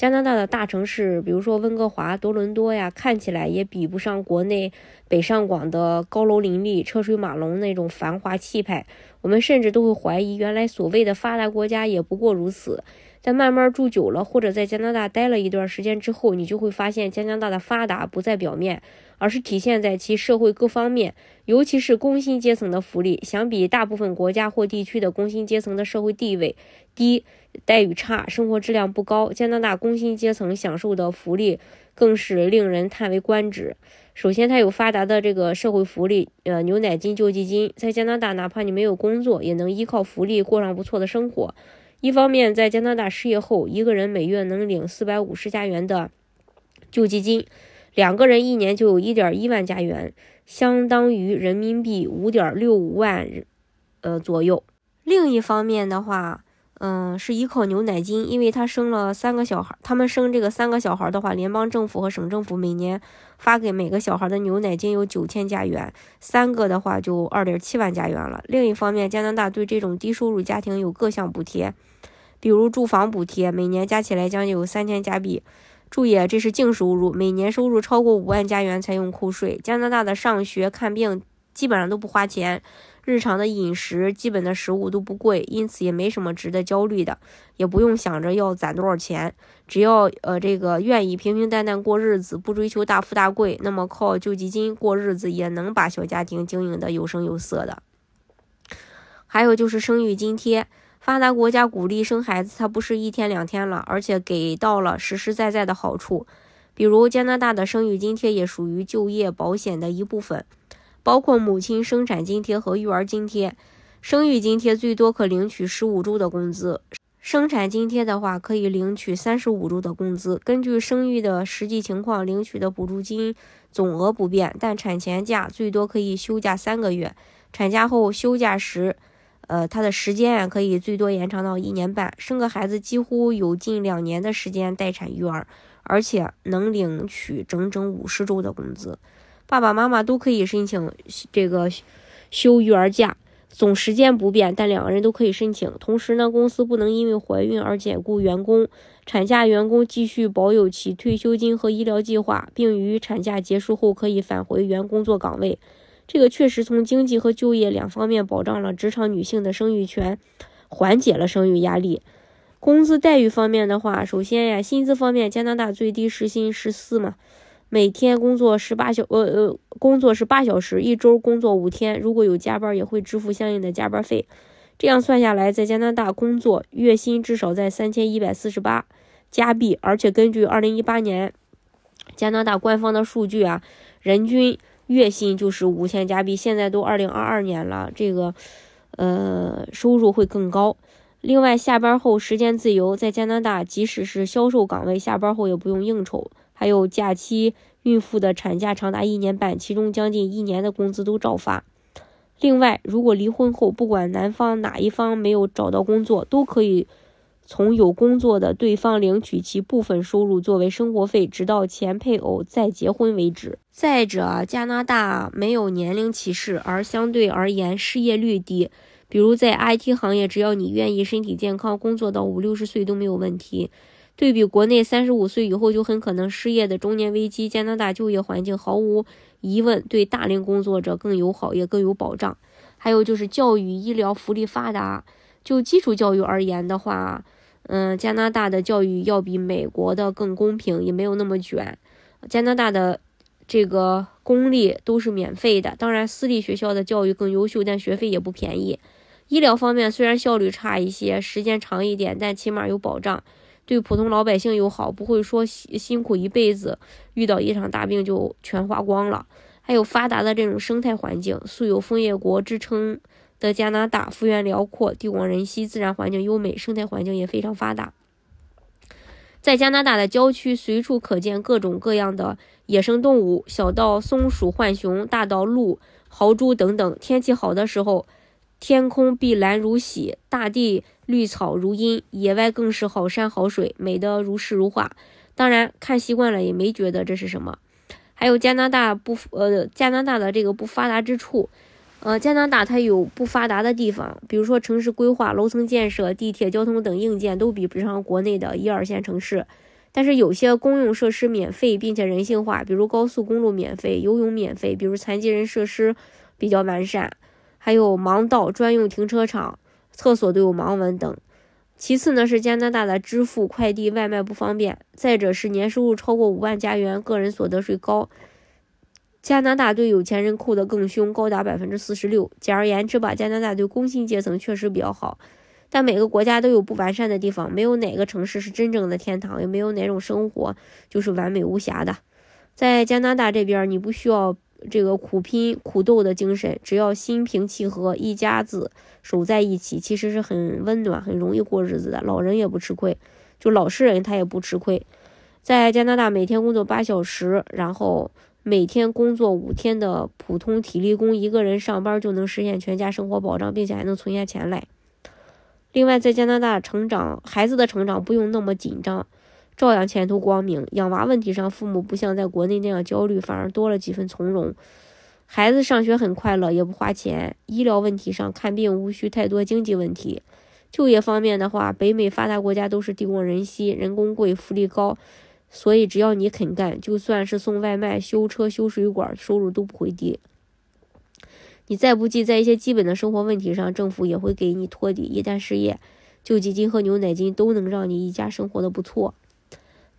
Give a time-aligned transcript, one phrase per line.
[0.00, 4.72] 加拿大的大城市，比如说温哥华、多伦多呀，看起来也比不上国内
[5.08, 8.86] 北上广的高楼林立、车水马龙那种繁华气派。
[9.20, 12.82] 我们甚至都会怀疑，原来所谓的发达国家也不过如此。
[13.22, 18.80] 但慢慢住久了，或者在加拿大待了一段时间之后，你就会发现，加拿大的发达不在表面，
[19.18, 23.20] 而是体现在其社会各方面，尤其是工薪阶层的福利。
[23.22, 26.56] 相比大部分国家或地区的工薪阶层的社会地位
[26.94, 27.24] 低、
[27.66, 31.58] 待遇差、生活质量不高，加拿大工薪阶层享受的福利
[31.94, 33.76] 更是令人叹为观止。
[34.14, 41.54] 首先，它有发达的这个社会福利，呃，牛奶金、救济金，在加拿大，哪怕你没有工作，也能依靠福利过上不错的生活。
[42.00, 46.10] 一方面，在加拿大失业后，一个人每月能领四百五十加元的
[46.90, 47.44] 救济金，
[47.94, 50.12] 两个人一年就有一点一万加元，
[50.46, 53.28] 相当于人民币五点六五万，
[54.00, 54.64] 呃左右。
[55.04, 56.44] 另一方面的话，
[56.82, 62.98] 嗯，是依靠牛奶金，因为他生了三个小孩，他们生这个三个小孩的话，联邦政府和省政府每年
[63.36, 68.42] 发给每个小孩的牛奶金有九千加元，三个的话就二点七万加元了。
[68.46, 71.74] 另一方面，加拿大对这种低收入家庭有各项补贴。
[72.40, 75.42] 比如住房补贴，每年加起来将近有三千加币。
[75.90, 79.60] 注意，这是净收入，每年收入超过五万加元才用扣税。
[79.62, 81.20] 加拿大的上学、看病
[81.54, 82.62] 基本上都不花钱，
[83.04, 87.18] 日常的饮食、基本的食物都不贵，因此也没什么值得焦虑的，
[87.56, 89.34] 也不用想着要攒多少钱。
[89.66, 97.82] 只要呃这个愿意平平淡淡过日子，不追求大富大贵，那么靠救济金过日子也能把小家庭经营的有声有色的。
[99.26, 100.66] 还有就是生育津贴。
[100.98, 106.26] 发达国家鼓励生孩子，它不是一天两天了，而且给到了实实在在的好处。
[106.74, 110.44] 比如加拿大的生育津贴也属于就业保险的一部分，
[111.02, 113.56] 包括母亲生产津贴和育儿津贴。
[114.00, 116.80] 生育津贴最多可领取十五周的工资，
[117.18, 120.40] 生产津贴的话可以领取三十五周的工资。
[120.42, 123.34] 根据生育的实际情况，领取的补助金
[123.70, 127.14] 总额不变，但产前假最多可以休假三个月，
[127.52, 128.96] 产假后休假时。
[129.48, 135.44] 呃，他的时间啊，可以最多延长到一年半，生个孩子几乎有近两年的时间待产育儿，
[135.82, 138.96] 而且能领取整整五十周的工资。
[139.50, 140.92] 爸爸妈妈都可以申请
[141.32, 141.68] 这个
[142.30, 143.16] 休育儿假，
[143.48, 145.68] 总时间不变，但两个人都可以申请。
[145.80, 148.68] 同时呢，公司不能因为怀孕而解雇员工，
[149.04, 155.58] 产假员工继续保有其退休金和医疗计划，并于产假结束后可以返回原工作岗位。
[156.06, 160.16] 这个确实从经济和就业两方面保障了职场女性的生育权，
[160.68, 162.02] 缓解了生育压力。
[162.60, 167.16] 工资待遇方面的话，首先呀，薪资方面，加拿大最低时薪十四嘛，
[167.70, 174.26] 每天工作十八小呃呃，工作是八小时，一周工作五天，如果有加班也会支付相应的加班费。
[174.78, 178.84] 这样算下来，在加拿大工作月薪至少在三千一百四十八
[179.30, 181.32] 加币，而且根据二零一八年
[182.14, 183.62] 加拿大官方的数据啊，
[184.02, 184.58] 人均。
[184.86, 188.34] 月薪就是五千加币，现在都二零二二年了，这个，
[188.96, 190.76] 呃，收入会更高。
[191.20, 196.28] 另外，下班后时间自由，在加拿大，即使是销售岗位，下班后也不用应酬。
[196.60, 197.54] 还有假期，
[197.84, 201.64] 孕妇的产假长达一年半，其中将近一年的工资都照发。
[202.38, 206.86] 另外，如果离婚后，不管男方哪一方没有找到工作，都可以。
[207.46, 213.58] 从有工作的对方领取其部分收入作为生活费，直到前配偶再结婚为止。
[213.70, 218.68] 再者，加拿大没有年龄歧视，而相对而言失业率低。
[219.08, 223.70] 比如在 IT 行业，只要你愿意，身体健康，工作到五六十岁都没有问题。
[224.20, 229.06] 对比国内三十五岁以后就很可能失业的中年危机，加拿大就业环境毫无
[229.40, 232.36] 疑问对大龄工作者更友好，也更有保障。
[232.76, 235.02] 还有就是教育、医疗福利发达。
[235.42, 237.24] 就基础教育而言的话，
[237.62, 241.78] 嗯，加拿大的教育要比美国的更公平，也没有那么卷。
[242.28, 243.00] 加拿大的
[243.48, 248.78] 这个公立都是免费的，当然私立学校的教育更优秀，但学费也不便宜。
[249.28, 253.24] 医疗方面虽然效率差一些，时间长一点，但起码有保障，
[253.70, 256.76] 对普通老百姓友好，不会说辛辛苦一辈子，
[257.14, 259.24] 遇到一场大病就全花光了。
[259.60, 262.98] 还有发达的这种生态环境，素有枫叶国之称。
[263.38, 267.94] 的加拿大幅员辽阔，地广人稀，自然环境优美，生态环境也非常发达。
[269.40, 272.36] 在加拿大的郊区，随处可见各种各样的
[272.66, 275.78] 野生动物，小到松鼠、浣熊，大到鹿、
[276.08, 276.98] 豪猪等等。
[277.00, 278.04] 天气好的时候，
[278.60, 284.92] 天空碧蓝如洗，大地绿草如茵，野外更是好山好水，美得如诗如画。
[285.34, 287.58] 当然，看习惯了也没觉得这是什么。
[288.12, 291.48] 还有加拿大不呃加拿大的这个不发达之处，
[292.00, 299.46] 呃加拿大它有不发达的地方，比如说城市规划、楼层建设、地铁、交通等硬件都比不上国内的一二线城市。
[299.92, 305.96] 但是有些公用设施免费并且人性化，比如高速公路免费、游泳免费，比如残疾人设施
[306.36, 307.10] 比较完善，
[307.62, 309.58] 还有盲道、专用停车场、
[309.92, 311.14] 厕所都有盲文等。
[311.76, 318.08] 其次呢是加拿大的支付快递外卖不方便，再者是年收入超过五万加元，个人所得税高。
[319.22, 322.30] 加拿大对有钱人扣得更凶，高达百分之四十六。
[322.40, 325.18] 简而言之吧，加拿大对工薪阶层确实比较好。
[325.68, 330.56] 但每个国家都有不完善的地方，没有哪个城市是真正的天堂，也没有哪种生活
[330.88, 331.98] 就是完美无瑕的。
[332.54, 334.36] 在加拿大这边，你不需要
[334.68, 338.70] 这个苦拼苦斗的精神，只要心平气和，一家子
[339.02, 342.00] 守在一起，其实是很温暖、很容易过日子的。
[342.02, 342.96] 老人也不吃亏，
[343.38, 344.84] 就老实人他也不吃亏。
[345.42, 348.10] 在加拿大，每天工作八小时，然后
[348.42, 354.64] 每天工作五天的普通体力工，一个人上班就能实现全家生活保障，并且还能存下钱来。
[355.72, 359.06] 另外，在加拿大成长，孩子的成长不用那么紧张，
[359.60, 360.66] 照样前途光明。
[360.70, 364.54] 养娃问题上，父母不像在国内那样焦虑，反而多了几分从容。
[365.26, 367.36] 孩子上学很快乐，也不花钱。
[367.44, 370.22] 医疗问题上，看病无需太多经济问题。
[370.70, 374.96] 就业方面的话，北美发达国家都是地广人稀，人工贵，福利高，
[375.50, 380.18] 所以只要你肯干，就算是送外卖、修车、修水管，收入都不会低。
[381.66, 385.02] 你再不济，在一些基本的生活问题上，政府也会给你托底。
[385.02, 385.78] 一旦失业，
[386.24, 389.12] 救济金和牛奶金都能让你一家生活的不错。